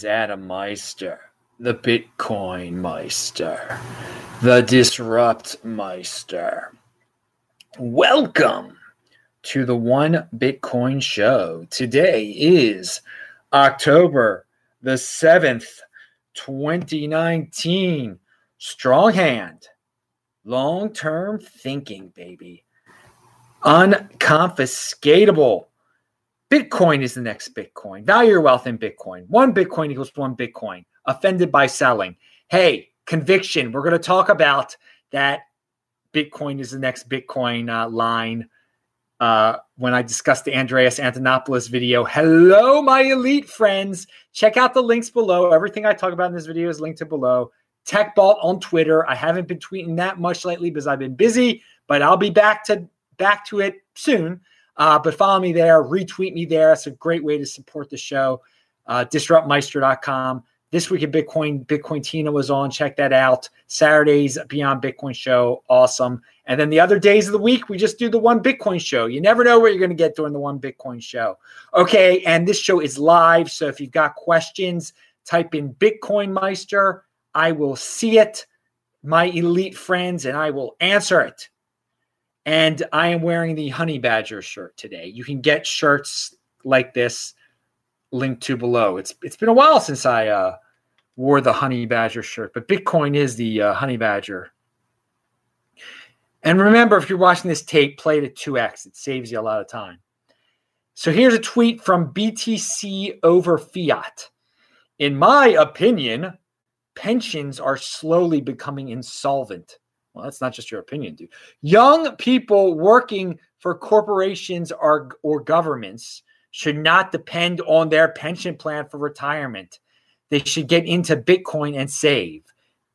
is 0.00 0.04
Adam 0.06 0.46
Meister, 0.46 1.20
the 1.58 1.74
Bitcoin 1.74 2.72
Meister, 2.72 3.78
the 4.40 4.62
Disrupt 4.62 5.62
Meister. 5.62 6.72
Welcome 7.78 8.78
to 9.42 9.66
the 9.66 9.76
One 9.76 10.26
Bitcoin 10.34 11.02
Show. 11.02 11.66
Today 11.68 12.30
is 12.30 13.02
October 13.52 14.46
the 14.80 14.92
7th, 14.92 15.68
2019. 16.32 18.18
Strong 18.56 19.12
hand, 19.12 19.68
long 20.46 20.94
term 20.94 21.38
thinking, 21.38 22.08
baby. 22.16 22.64
Unconfiscatable 23.64 25.66
Bitcoin 26.50 27.02
is 27.02 27.14
the 27.14 27.20
next 27.20 27.54
Bitcoin. 27.54 28.04
Value 28.04 28.30
your 28.30 28.40
wealth 28.40 28.66
in 28.66 28.76
Bitcoin. 28.76 29.26
One 29.28 29.54
Bitcoin 29.54 29.90
equals 29.90 30.10
one 30.16 30.36
Bitcoin. 30.36 30.84
Offended 31.06 31.52
by 31.52 31.66
selling. 31.66 32.16
Hey, 32.48 32.88
conviction. 33.06 33.70
We're 33.70 33.82
going 33.82 33.92
to 33.92 33.98
talk 33.98 34.28
about 34.28 34.76
that. 35.12 35.40
Bitcoin 36.12 36.58
is 36.58 36.72
the 36.72 36.78
next 36.78 37.08
Bitcoin 37.08 37.70
uh, 37.70 37.88
line. 37.88 38.48
Uh, 39.20 39.58
when 39.76 39.92
I 39.92 40.00
discussed 40.00 40.46
the 40.46 40.56
Andreas 40.56 40.98
Antonopoulos 40.98 41.68
video. 41.68 42.04
Hello, 42.04 42.80
my 42.80 43.02
elite 43.02 43.48
friends. 43.48 44.06
Check 44.32 44.56
out 44.56 44.72
the 44.72 44.82
links 44.82 45.10
below. 45.10 45.50
Everything 45.50 45.84
I 45.84 45.92
talk 45.92 46.14
about 46.14 46.30
in 46.30 46.34
this 46.34 46.46
video 46.46 46.70
is 46.70 46.80
linked 46.80 46.98
to 46.98 47.06
below. 47.06 47.52
TechBalt 47.86 48.42
on 48.42 48.60
Twitter. 48.60 49.08
I 49.08 49.14
haven't 49.14 49.46
been 49.46 49.58
tweeting 49.58 49.96
that 49.96 50.18
much 50.18 50.46
lately 50.46 50.70
because 50.70 50.86
I've 50.86 50.98
been 50.98 51.14
busy, 51.14 51.62
but 51.86 52.00
I'll 52.00 52.16
be 52.16 52.30
back 52.30 52.64
to 52.64 52.88
back 53.18 53.44
to 53.46 53.60
it 53.60 53.76
soon. 53.94 54.40
Uh, 54.80 54.98
but 54.98 55.14
follow 55.14 55.38
me 55.38 55.52
there, 55.52 55.84
retweet 55.84 56.32
me 56.32 56.46
there. 56.46 56.68
That's 56.68 56.86
a 56.86 56.92
great 56.92 57.22
way 57.22 57.36
to 57.36 57.44
support 57.44 57.90
the 57.90 57.98
show. 57.98 58.40
Uh, 58.86 59.04
disruptmeister.com. 59.04 60.42
This 60.70 60.88
week 60.88 61.02
in 61.02 61.12
Bitcoin, 61.12 61.66
Bitcoin 61.66 62.02
Tina 62.02 62.32
was 62.32 62.50
on. 62.50 62.70
Check 62.70 62.96
that 62.96 63.12
out. 63.12 63.50
Saturdays 63.66 64.38
Beyond 64.48 64.80
Bitcoin 64.80 65.14
show, 65.14 65.62
awesome. 65.68 66.22
And 66.46 66.58
then 66.58 66.70
the 66.70 66.80
other 66.80 66.98
days 66.98 67.26
of 67.26 67.32
the 67.32 67.38
week, 67.38 67.68
we 67.68 67.76
just 67.76 67.98
do 67.98 68.08
the 68.08 68.18
one 68.18 68.42
Bitcoin 68.42 68.80
show. 68.80 69.04
You 69.04 69.20
never 69.20 69.44
know 69.44 69.60
what 69.60 69.72
you're 69.72 69.80
going 69.80 69.90
to 69.90 69.96
get 69.96 70.16
during 70.16 70.32
the 70.32 70.38
one 70.38 70.58
Bitcoin 70.58 71.02
show. 71.02 71.36
Okay, 71.74 72.22
and 72.22 72.48
this 72.48 72.58
show 72.58 72.80
is 72.80 72.98
live. 72.98 73.50
So 73.50 73.66
if 73.66 73.80
you've 73.80 73.90
got 73.90 74.14
questions, 74.14 74.94
type 75.26 75.54
in 75.54 75.74
Bitcoin 75.74 76.32
Meister. 76.32 77.04
I 77.34 77.52
will 77.52 77.76
see 77.76 78.18
it, 78.18 78.46
my 79.02 79.24
elite 79.26 79.76
friends, 79.76 80.24
and 80.24 80.38
I 80.38 80.50
will 80.50 80.76
answer 80.80 81.20
it. 81.20 81.50
And 82.46 82.82
I 82.92 83.08
am 83.08 83.22
wearing 83.22 83.54
the 83.54 83.68
Honey 83.68 83.98
Badger 83.98 84.42
shirt 84.42 84.76
today. 84.76 85.06
You 85.06 85.24
can 85.24 85.40
get 85.40 85.66
shirts 85.66 86.34
like 86.64 86.94
this 86.94 87.34
linked 88.12 88.42
to 88.44 88.56
below. 88.56 88.96
It's 88.96 89.14
it's 89.22 89.36
been 89.36 89.48
a 89.48 89.54
while 89.54 89.80
since 89.80 90.06
I 90.06 90.28
uh, 90.28 90.56
wore 91.16 91.40
the 91.40 91.52
Honey 91.52 91.86
Badger 91.86 92.22
shirt, 92.22 92.52
but 92.54 92.68
Bitcoin 92.68 93.14
is 93.14 93.36
the 93.36 93.62
uh, 93.62 93.74
Honey 93.74 93.96
Badger. 93.96 94.52
And 96.42 96.60
remember, 96.60 96.96
if 96.96 97.10
you're 97.10 97.18
watching 97.18 97.50
this 97.50 97.62
tape, 97.62 97.98
play 97.98 98.18
it 98.18 98.24
at 98.24 98.34
2x. 98.34 98.86
It 98.86 98.96
saves 98.96 99.30
you 99.30 99.38
a 99.38 99.42
lot 99.42 99.60
of 99.60 99.68
time. 99.68 99.98
So 100.94 101.12
here's 101.12 101.34
a 101.34 101.38
tweet 101.38 101.82
from 101.82 102.12
BTC 102.14 103.18
over 103.22 103.58
fiat. 103.58 104.30
In 104.98 105.16
my 105.16 105.48
opinion, 105.48 106.32
pensions 106.94 107.60
are 107.60 107.76
slowly 107.76 108.40
becoming 108.40 108.88
insolvent. 108.88 109.78
Well, 110.14 110.24
that's 110.24 110.40
not 110.40 110.52
just 110.52 110.70
your 110.70 110.80
opinion, 110.80 111.14
dude. 111.14 111.30
Young 111.62 112.16
people 112.16 112.74
working 112.74 113.38
for 113.58 113.76
corporations 113.76 114.72
or, 114.72 115.16
or 115.22 115.40
governments 115.40 116.22
should 116.50 116.76
not 116.76 117.12
depend 117.12 117.60
on 117.62 117.88
their 117.88 118.08
pension 118.08 118.56
plan 118.56 118.88
for 118.88 118.98
retirement. 118.98 119.78
They 120.30 120.40
should 120.40 120.68
get 120.68 120.84
into 120.84 121.16
Bitcoin 121.16 121.76
and 121.76 121.90
save. 121.90 122.42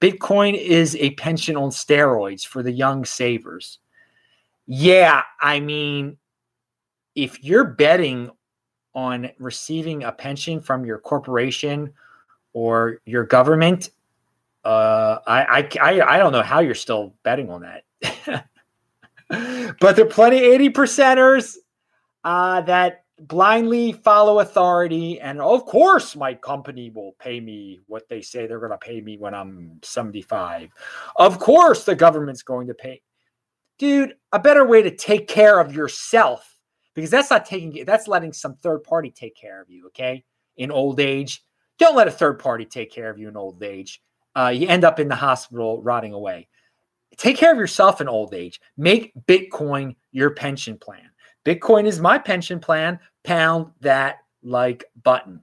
Bitcoin 0.01 0.55
is 0.55 0.95
a 0.97 1.11
pension 1.11 1.55
on 1.55 1.69
steroids 1.69 2.45
for 2.45 2.61
the 2.61 2.71
young 2.71 3.05
savers. 3.05 3.79
Yeah, 4.67 5.23
I 5.39 5.59
mean, 5.59 6.17
if 7.15 7.43
you're 7.43 7.65
betting 7.65 8.29
on 8.93 9.29
receiving 9.39 10.03
a 10.03 10.11
pension 10.11 10.59
from 10.59 10.85
your 10.85 10.97
corporation 10.97 11.93
or 12.53 12.99
your 13.05 13.23
government, 13.23 13.91
uh, 14.65 15.19
I, 15.27 15.69
I, 15.79 16.01
I 16.01 16.17
don't 16.17 16.31
know 16.31 16.41
how 16.41 16.59
you're 16.59 16.73
still 16.73 17.13
betting 17.23 17.49
on 17.51 17.61
that. 17.61 18.47
but 19.79 19.95
there 19.95 20.05
are 20.05 20.09
plenty 20.09 20.39
80 20.39 20.69
percenters 20.71 21.55
uh, 22.23 22.61
that 22.61 23.05
blindly 23.19 23.93
follow 23.93 24.39
authority. 24.39 25.21
And 25.21 25.39
of 25.39 25.65
course, 25.65 26.15
my 26.15 26.33
company 26.33 26.89
will 26.89 27.15
pay 27.19 27.39
me 27.39 27.79
what 27.85 28.09
they 28.09 28.21
say 28.21 28.47
they're 28.47 28.59
going 28.59 28.71
to 28.71 28.77
pay 28.77 29.01
me 29.01 29.17
when 29.17 29.35
I'm 29.35 29.79
75. 29.83 30.71
Of 31.15 31.39
course, 31.39 31.85
the 31.85 31.95
government's 31.95 32.43
going 32.43 32.67
to 32.67 32.73
pay. 32.73 33.01
Dude, 33.77 34.15
a 34.31 34.39
better 34.39 34.65
way 34.65 34.81
to 34.81 34.95
take 34.95 35.27
care 35.27 35.59
of 35.59 35.75
yourself 35.75 36.57
because 36.95 37.11
that's 37.11 37.29
not 37.29 37.45
taking 37.45 37.85
that's 37.85 38.07
letting 38.07 38.33
some 38.33 38.55
third 38.55 38.83
party 38.83 39.11
take 39.11 39.35
care 39.35 39.61
of 39.61 39.69
you, 39.69 39.87
okay? 39.87 40.23
In 40.57 40.71
old 40.71 40.99
age. 40.99 41.43
Don't 41.77 41.95
let 41.95 42.07
a 42.07 42.11
third 42.11 42.39
party 42.39 42.65
take 42.65 42.89
care 42.89 43.09
of 43.09 43.19
you 43.19 43.27
in 43.27 43.35
old 43.35 43.61
age 43.61 44.01
uh, 44.35 44.49
you 44.49 44.67
end 44.67 44.83
up 44.83 44.99
in 44.99 45.07
the 45.07 45.15
hospital 45.15 45.81
rotting 45.81 46.13
away. 46.13 46.47
Take 47.17 47.37
care 47.37 47.51
of 47.51 47.57
yourself 47.57 48.01
in 48.01 48.09
old 48.09 48.33
age. 48.33 48.59
Make 48.77 49.13
Bitcoin 49.25 49.95
your 50.11 50.31
pension 50.31 50.77
plan. 50.77 51.09
Bitcoin 51.45 51.85
is 51.85 51.99
my 51.99 52.17
pension 52.17 52.59
plan. 52.59 52.99
Pound 53.23 53.71
that 53.81 54.17
like 54.43 54.85
button. 55.03 55.41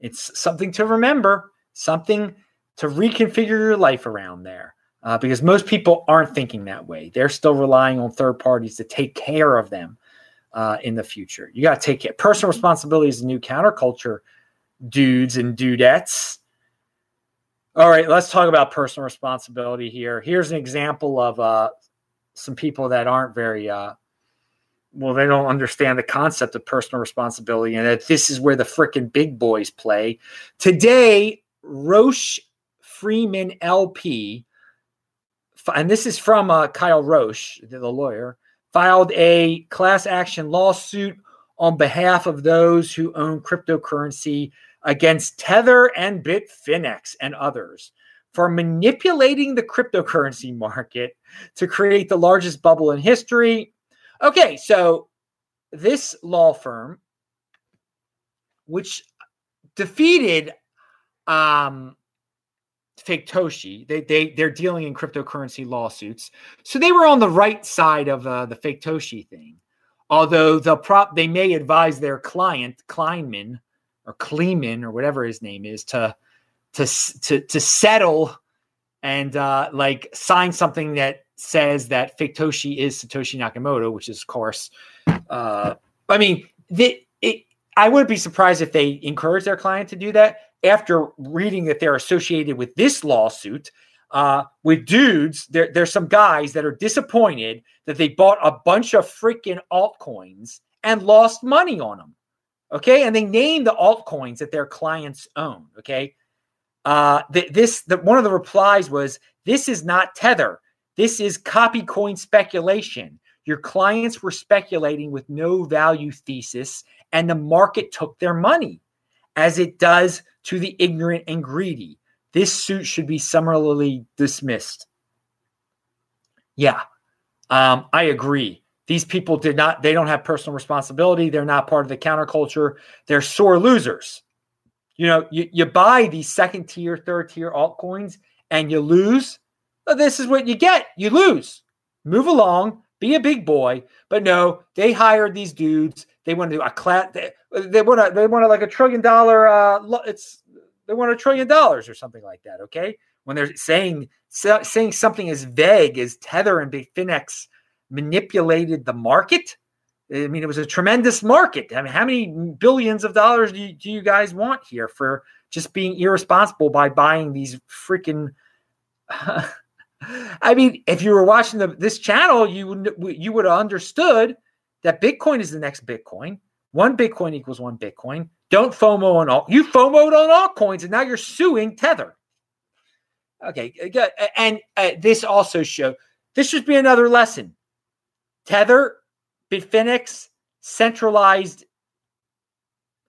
It's 0.00 0.38
something 0.38 0.72
to 0.72 0.86
remember, 0.86 1.52
something 1.72 2.34
to 2.76 2.88
reconfigure 2.88 3.48
your 3.48 3.76
life 3.76 4.06
around 4.06 4.42
there. 4.42 4.74
Uh, 5.02 5.18
because 5.18 5.42
most 5.42 5.66
people 5.66 6.02
aren't 6.08 6.34
thinking 6.34 6.64
that 6.64 6.86
way. 6.86 7.10
They're 7.12 7.28
still 7.28 7.54
relying 7.54 8.00
on 8.00 8.10
third 8.10 8.38
parties 8.38 8.76
to 8.76 8.84
take 8.84 9.14
care 9.14 9.58
of 9.58 9.68
them 9.68 9.98
uh, 10.54 10.78
in 10.82 10.94
the 10.94 11.04
future. 11.04 11.50
You 11.52 11.60
got 11.60 11.78
to 11.78 11.84
take 11.84 12.06
it. 12.06 12.16
Personal 12.16 12.50
responsibility 12.50 13.10
is 13.10 13.20
the 13.20 13.26
new 13.26 13.38
counterculture, 13.38 14.20
dudes 14.88 15.36
and 15.36 15.58
dudettes. 15.58 16.38
All 17.76 17.90
right, 17.90 18.08
let's 18.08 18.30
talk 18.30 18.48
about 18.48 18.70
personal 18.70 19.04
responsibility 19.04 19.90
here. 19.90 20.20
Here's 20.20 20.52
an 20.52 20.56
example 20.56 21.18
of 21.18 21.40
uh, 21.40 21.70
some 22.34 22.54
people 22.54 22.88
that 22.90 23.08
aren't 23.08 23.34
very 23.34 23.68
uh, 23.68 23.94
well, 24.92 25.12
they 25.12 25.26
don't 25.26 25.46
understand 25.46 25.98
the 25.98 26.04
concept 26.04 26.54
of 26.54 26.64
personal 26.64 27.00
responsibility 27.00 27.74
and 27.74 27.84
that 27.84 28.06
this 28.06 28.30
is 28.30 28.40
where 28.40 28.54
the 28.54 28.62
freaking 28.62 29.12
big 29.12 29.40
boys 29.40 29.70
play. 29.70 30.20
Today, 30.58 31.42
Roche 31.62 32.38
Freeman 32.80 33.54
LP, 33.60 34.44
and 35.74 35.90
this 35.90 36.06
is 36.06 36.16
from 36.16 36.50
uh, 36.50 36.68
Kyle 36.68 37.02
Roche, 37.02 37.60
the 37.68 37.90
lawyer, 37.90 38.36
filed 38.72 39.10
a 39.12 39.62
class 39.70 40.06
action 40.06 40.48
lawsuit 40.48 41.16
on 41.58 41.76
behalf 41.76 42.26
of 42.26 42.44
those 42.44 42.94
who 42.94 43.12
own 43.14 43.40
cryptocurrency 43.40 44.52
against 44.84 45.38
Tether 45.38 45.86
and 45.96 46.24
Bitfinex 46.24 47.16
and 47.20 47.34
others 47.34 47.92
for 48.34 48.48
manipulating 48.48 49.54
the 49.54 49.62
cryptocurrency 49.62 50.56
market 50.56 51.16
to 51.54 51.66
create 51.66 52.08
the 52.08 52.18
largest 52.18 52.60
bubble 52.62 52.90
in 52.90 52.98
history. 52.98 53.72
Okay, 54.22 54.56
so 54.56 55.08
this 55.72 56.16
law 56.22 56.52
firm, 56.52 56.98
which 58.66 59.04
defeated 59.76 60.52
um, 61.26 61.96
Faketoshi, 63.00 63.86
they 63.86 64.00
they 64.02 64.30
they're 64.30 64.50
dealing 64.50 64.86
in 64.86 64.94
cryptocurrency 64.94 65.66
lawsuits, 65.66 66.30
so 66.64 66.78
they 66.78 66.92
were 66.92 67.06
on 67.06 67.18
the 67.18 67.28
right 67.28 67.64
side 67.64 68.08
of 68.08 68.26
uh, 68.26 68.46
the 68.46 68.56
Faketoshi 68.56 69.28
thing. 69.28 69.56
Although 70.10 70.58
the 70.58 70.76
prop 70.76 71.16
they 71.16 71.28
may 71.28 71.54
advise 71.54 71.98
their 71.98 72.18
client 72.18 72.82
Kleinman 72.88 73.58
or 74.06 74.14
Kleeman 74.14 74.84
or 74.84 74.90
whatever 74.90 75.24
his 75.24 75.42
name 75.42 75.64
is 75.64 75.84
to 75.84 76.14
to 76.74 76.86
to 77.20 77.40
to 77.40 77.60
settle 77.60 78.36
and 79.02 79.36
uh, 79.36 79.68
like 79.72 80.08
sign 80.14 80.50
something 80.50 80.94
that 80.94 81.24
says 81.36 81.88
that 81.88 82.18
Faketoshi 82.18 82.78
is 82.78 83.02
Satoshi 83.02 83.38
Nakamoto, 83.38 83.92
which 83.92 84.08
is 84.08 84.22
of 84.22 84.26
course, 84.26 84.70
uh, 85.28 85.74
I 86.08 86.18
mean, 86.18 86.48
the, 86.70 87.00
it, 87.20 87.44
I 87.76 87.88
wouldn't 87.88 88.08
be 88.08 88.16
surprised 88.16 88.62
if 88.62 88.72
they 88.72 88.98
encourage 89.02 89.44
their 89.44 89.56
client 89.56 89.88
to 89.90 89.96
do 89.96 90.10
that 90.12 90.38
after 90.62 91.08
reading 91.18 91.66
that 91.66 91.80
they're 91.80 91.96
associated 91.96 92.56
with 92.56 92.74
this 92.74 93.04
lawsuit. 93.04 93.70
Uh, 94.10 94.44
with 94.62 94.86
dudes, 94.86 95.46
there, 95.48 95.70
there's 95.74 95.92
some 95.92 96.06
guys 96.06 96.52
that 96.52 96.64
are 96.64 96.76
disappointed 96.76 97.62
that 97.84 97.96
they 97.96 98.08
bought 98.08 98.38
a 98.42 98.58
bunch 98.64 98.94
of 98.94 99.04
freaking 99.04 99.58
altcoins 99.72 100.60
and 100.84 101.02
lost 101.02 101.42
money 101.42 101.80
on 101.80 101.98
them. 101.98 102.14
Okay. 102.74 103.04
And 103.04 103.16
they 103.16 103.24
name 103.24 103.64
the 103.64 103.74
altcoins 103.74 104.38
that 104.38 104.52
their 104.52 104.66
clients 104.66 105.28
own. 105.36 105.66
Okay. 105.78 106.14
Uh, 106.84 107.22
th- 107.32 107.52
this, 107.52 107.82
the, 107.82 107.96
one 107.98 108.18
of 108.18 108.24
the 108.24 108.30
replies 108.30 108.90
was, 108.90 109.18
this 109.46 109.68
is 109.68 109.84
not 109.84 110.14
Tether. 110.14 110.60
This 110.96 111.20
is 111.20 111.38
copy 111.38 111.82
coin 111.82 112.16
speculation. 112.16 113.18
Your 113.46 113.58
clients 113.58 114.22
were 114.22 114.30
speculating 114.30 115.10
with 115.10 115.28
no 115.28 115.64
value 115.64 116.10
thesis, 116.10 116.84
and 117.12 117.28
the 117.28 117.34
market 117.34 117.92
took 117.92 118.18
their 118.18 118.34
money. 118.34 118.80
as 119.36 119.58
it 119.58 119.78
does 119.78 120.22
to 120.44 120.58
the 120.58 120.76
ignorant 120.78 121.24
and 121.26 121.42
greedy. 121.42 121.98
This 122.32 122.52
suit 122.52 122.84
should 122.84 123.06
be 123.06 123.18
summarily 123.18 124.04
dismissed. 124.16 124.86
Yeah, 126.56 126.80
um, 127.50 127.86
I 127.92 128.04
agree. 128.04 128.62
These 128.86 129.04
people 129.04 129.36
did 129.36 129.56
not, 129.56 129.82
they 129.82 129.92
don't 129.92 130.08
have 130.08 130.24
personal 130.24 130.54
responsibility. 130.54 131.30
They're 131.30 131.44
not 131.44 131.68
part 131.68 131.84
of 131.84 131.88
the 131.88 131.96
counterculture. 131.96 132.74
They're 133.06 133.22
sore 133.22 133.58
losers. 133.58 134.22
You 134.96 135.06
know, 135.06 135.26
you, 135.30 135.48
you 135.52 135.66
buy 135.66 136.06
these 136.06 136.32
second 136.32 136.68
tier, 136.68 136.96
third 136.96 137.30
tier 137.30 137.50
altcoins 137.50 138.18
and 138.50 138.70
you 138.70 138.80
lose. 138.80 139.38
Well, 139.86 139.96
this 139.96 140.20
is 140.20 140.26
what 140.26 140.46
you 140.46 140.54
get. 140.54 140.86
You 140.96 141.10
lose. 141.10 141.62
Move 142.04 142.26
along, 142.26 142.82
be 143.00 143.14
a 143.14 143.20
big 143.20 143.46
boy. 143.46 143.82
But 144.10 144.22
no, 144.22 144.62
they 144.74 144.92
hired 144.92 145.34
these 145.34 145.52
dudes. 145.52 146.06
They 146.24 146.34
want 146.34 146.50
to 146.50 146.58
do 146.58 146.62
a 146.62 146.70
class. 146.70 147.08
They, 147.12 147.32
they 147.52 147.82
want 147.82 148.06
to, 148.06 148.14
they 148.14 148.26
want 148.26 148.44
to 148.44 148.48
like 148.48 148.62
a 148.62 148.66
trillion 148.66 149.00
dollar, 149.00 149.48
uh, 149.48 149.80
it's, 150.06 150.42
they 150.86 150.94
want 150.94 151.10
a 151.10 151.16
trillion 151.16 151.48
dollars 151.48 151.88
or 151.88 151.94
something 151.94 152.22
like 152.22 152.42
that. 152.44 152.60
Okay. 152.60 152.96
When 153.24 153.34
they're 153.34 153.56
saying, 153.56 154.10
saying 154.28 154.92
something 154.92 155.30
as 155.30 155.44
vague 155.44 155.98
as 155.98 156.16
Tether 156.18 156.60
and 156.60 156.70
Bitfinex 156.70 157.46
manipulated 157.94 158.84
the 158.84 158.92
market. 158.92 159.56
I 160.12 160.26
mean, 160.26 160.42
it 160.42 160.46
was 160.46 160.58
a 160.58 160.66
tremendous 160.66 161.22
market. 161.22 161.72
I 161.74 161.80
mean, 161.80 161.92
how 161.92 162.04
many 162.04 162.26
billions 162.58 163.04
of 163.04 163.14
dollars 163.14 163.52
do 163.52 163.60
you, 163.60 163.72
do 163.72 163.90
you 163.90 164.02
guys 164.02 164.34
want 164.34 164.62
here 164.68 164.88
for 164.88 165.22
just 165.50 165.72
being 165.72 165.98
irresponsible 165.98 166.70
by 166.70 166.88
buying 166.88 167.32
these 167.32 167.58
freaking? 167.68 168.34
I 169.10 170.54
mean, 170.54 170.82
if 170.86 171.00
you 171.00 171.12
were 171.12 171.24
watching 171.24 171.58
the, 171.58 171.68
this 171.68 171.98
channel, 171.98 172.46
you 172.46 172.66
would 172.66 172.94
you 172.98 173.32
would 173.32 173.46
have 173.46 173.58
understood 173.58 174.36
that 174.82 175.00
Bitcoin 175.00 175.40
is 175.40 175.50
the 175.50 175.58
next 175.58 175.86
Bitcoin. 175.86 176.38
One 176.72 176.96
Bitcoin 176.96 177.34
equals 177.34 177.60
one 177.60 177.78
Bitcoin. 177.78 178.28
Don't 178.50 178.74
FOMO 178.74 179.14
on 179.14 179.30
all. 179.30 179.46
You 179.48 179.64
FOMOed 179.64 180.12
on 180.12 180.30
all 180.30 180.50
coins, 180.50 180.84
and 180.84 180.90
now 180.90 181.00
you're 181.00 181.16
suing 181.16 181.76
Tether. 181.76 182.16
Okay, 183.44 183.72
and 184.36 184.60
uh, 184.76 184.90
this 185.00 185.24
also 185.24 185.62
show 185.62 185.94
this 186.34 186.48
should 186.48 186.66
be 186.66 186.76
another 186.76 187.08
lesson. 187.08 187.54
Tether, 188.44 188.96
Bitfinex, 189.50 190.28
centralized 190.60 191.64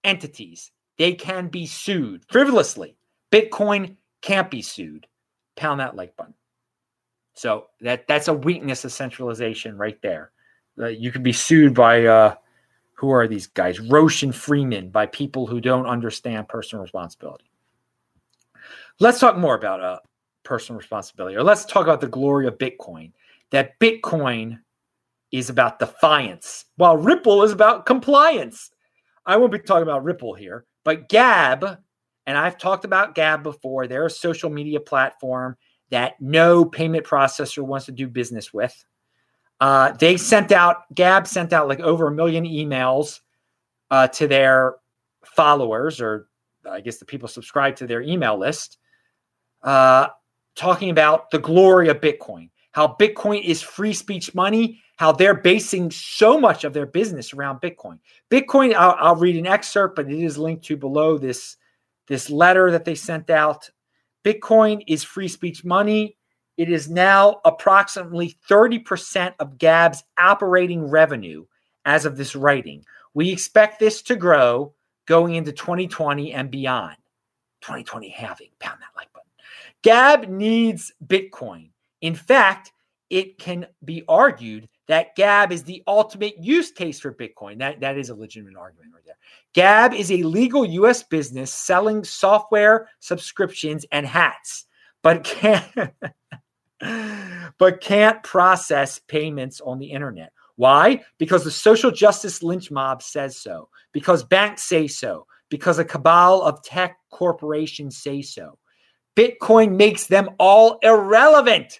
entities. 0.03 0.71
They 0.97 1.13
can 1.13 1.47
be 1.47 1.65
sued 1.65 2.23
frivolously. 2.29 2.95
Bitcoin 3.31 3.97
can't 4.21 4.49
be 4.49 4.61
sued. 4.61 5.07
Pound 5.55 5.79
that 5.79 5.95
like 5.95 6.15
button. 6.15 6.33
So 7.33 7.67
that 7.81 8.07
that's 8.07 8.29
a 8.29 8.33
weakness 8.33 8.85
of 8.85 8.91
centralization 8.93 9.77
right 9.77 10.01
there. 10.01 10.31
Uh, 10.79 10.87
you 10.87 11.11
can 11.11 11.23
be 11.23 11.33
sued 11.33 11.73
by 11.73 12.05
uh, 12.05 12.35
who 12.93 13.09
are 13.09 13.27
these 13.27 13.47
guys? 13.47 13.79
Roche 13.79 14.23
and 14.23 14.33
Freeman 14.33 14.89
by 14.89 15.05
people 15.05 15.45
who 15.45 15.59
don't 15.59 15.85
understand 15.85 16.47
personal 16.47 16.81
responsibility. 16.81 17.49
Let's 18.99 19.19
talk 19.19 19.37
more 19.37 19.55
about 19.55 19.81
uh, 19.81 19.99
personal 20.43 20.77
responsibility, 20.77 21.35
or 21.35 21.43
let's 21.43 21.65
talk 21.65 21.83
about 21.83 21.99
the 21.99 22.07
glory 22.07 22.47
of 22.47 22.57
Bitcoin. 22.57 23.11
That 23.51 23.77
Bitcoin 23.79 24.59
is 25.31 25.49
about 25.49 25.79
defiance, 25.79 26.65
while 26.77 26.97
Ripple 26.97 27.43
is 27.43 27.51
about 27.51 27.85
compliance. 27.85 28.71
I 29.25 29.37
won't 29.37 29.51
be 29.51 29.59
talking 29.59 29.83
about 29.83 30.03
Ripple 30.03 30.33
here, 30.33 30.65
but 30.83 31.09
Gab, 31.09 31.79
and 32.25 32.37
I've 32.37 32.57
talked 32.57 32.85
about 32.85 33.15
Gab 33.15 33.43
before, 33.43 33.87
they're 33.87 34.05
a 34.05 34.09
social 34.09 34.49
media 34.49 34.79
platform 34.79 35.57
that 35.89 36.13
no 36.19 36.65
payment 36.65 37.05
processor 37.05 37.63
wants 37.63 37.85
to 37.87 37.91
do 37.91 38.07
business 38.07 38.53
with. 38.53 38.85
Uh, 39.59 39.91
they 39.93 40.17
sent 40.17 40.51
out, 40.51 40.93
Gab 40.93 41.27
sent 41.27 41.53
out 41.53 41.67
like 41.67 41.79
over 41.79 42.07
a 42.07 42.11
million 42.11 42.43
emails 42.43 43.21
uh, 43.91 44.07
to 44.09 44.27
their 44.27 44.75
followers, 45.25 46.01
or 46.01 46.27
I 46.69 46.81
guess 46.81 46.97
the 46.97 47.05
people 47.05 47.27
subscribed 47.27 47.77
to 47.77 47.87
their 47.87 48.01
email 48.01 48.37
list, 48.37 48.77
uh, 49.63 50.07
talking 50.55 50.89
about 50.89 51.31
the 51.31 51.39
glory 51.39 51.89
of 51.89 52.01
Bitcoin, 52.01 52.49
how 52.75 52.93
Bitcoin 52.99 53.41
is 53.41 53.61
free 53.61 53.93
speech 53.93 54.35
money 54.35 54.83
how 54.97 55.13
they're 55.13 55.33
basing 55.33 55.89
so 55.89 56.37
much 56.37 56.65
of 56.65 56.73
their 56.73 56.85
business 56.85 57.33
around 57.33 57.61
Bitcoin. 57.61 57.99
Bitcoin, 58.29 58.73
I'll, 58.73 58.97
I'll, 58.99 59.15
read 59.15 59.37
an 59.37 59.47
excerpt, 59.47 59.95
but 59.95 60.11
it 60.11 60.19
is 60.19 60.37
linked 60.37 60.65
to 60.65 60.75
below 60.75 61.17
this, 61.17 61.55
this 62.07 62.29
letter 62.29 62.71
that 62.71 62.83
they 62.83 62.95
sent 62.95 63.29
out. 63.29 63.69
Bitcoin 64.25 64.83
is 64.87 65.03
free 65.03 65.29
speech 65.29 65.63
money. 65.63 66.17
It 66.57 66.69
is 66.69 66.89
now 66.89 67.39
approximately 67.45 68.37
30% 68.49 69.33
of 69.39 69.57
Gab's 69.57 70.03
operating 70.17 70.89
revenue 70.89 71.45
as 71.85 72.05
of 72.05 72.17
this 72.17 72.35
writing. 72.35 72.83
We 73.13 73.31
expect 73.31 73.79
this 73.79 74.01
to 74.03 74.17
grow 74.17 74.73
going 75.05 75.35
into 75.35 75.53
2020 75.53 76.33
and 76.33 76.51
beyond. 76.51 76.97
2020 77.61 78.09
halving, 78.09 78.49
pound 78.59 78.79
that 78.81 78.95
like 78.97 79.11
button. 79.13 79.29
Gab 79.81 80.29
needs 80.29 80.93
Bitcoin. 81.05 81.69
In 82.01 82.15
fact, 82.15 82.71
it 83.09 83.37
can 83.37 83.67
be 83.83 84.03
argued 84.07 84.67
that 84.87 85.15
Gab 85.15 85.51
is 85.51 85.63
the 85.63 85.83
ultimate 85.87 86.37
use 86.37 86.71
case 86.71 86.99
for 86.99 87.13
Bitcoin. 87.13 87.59
That, 87.59 87.79
that 87.79 87.97
is 87.97 88.09
a 88.09 88.15
legitimate 88.15 88.55
argument 88.55 88.93
right 88.93 89.03
there. 89.05 89.17
Gab 89.53 89.93
is 89.93 90.11
a 90.11 90.23
legal 90.23 90.65
US 90.65 91.03
business 91.03 91.53
selling 91.53 92.03
software, 92.03 92.89
subscriptions, 92.99 93.85
and 93.91 94.05
hats, 94.05 94.65
but 95.01 95.23
can't, 95.23 95.65
but 97.57 97.81
can't 97.81 98.23
process 98.23 98.99
payments 98.99 99.61
on 99.61 99.79
the 99.79 99.91
internet. 99.91 100.31
Why? 100.55 101.03
Because 101.17 101.43
the 101.43 101.51
social 101.51 101.91
justice 101.91 102.41
lynch 102.41 102.71
mob 102.71 103.01
says 103.01 103.37
so, 103.37 103.69
because 103.91 104.23
banks 104.23 104.63
say 104.63 104.87
so, 104.87 105.27
because 105.49 105.79
a 105.79 105.85
cabal 105.85 106.41
of 106.41 106.63
tech 106.63 106.97
corporations 107.11 107.97
say 107.97 108.21
so. 108.21 108.57
Bitcoin 109.15 109.75
makes 109.75 110.07
them 110.07 110.29
all 110.37 110.77
irrelevant. 110.81 111.79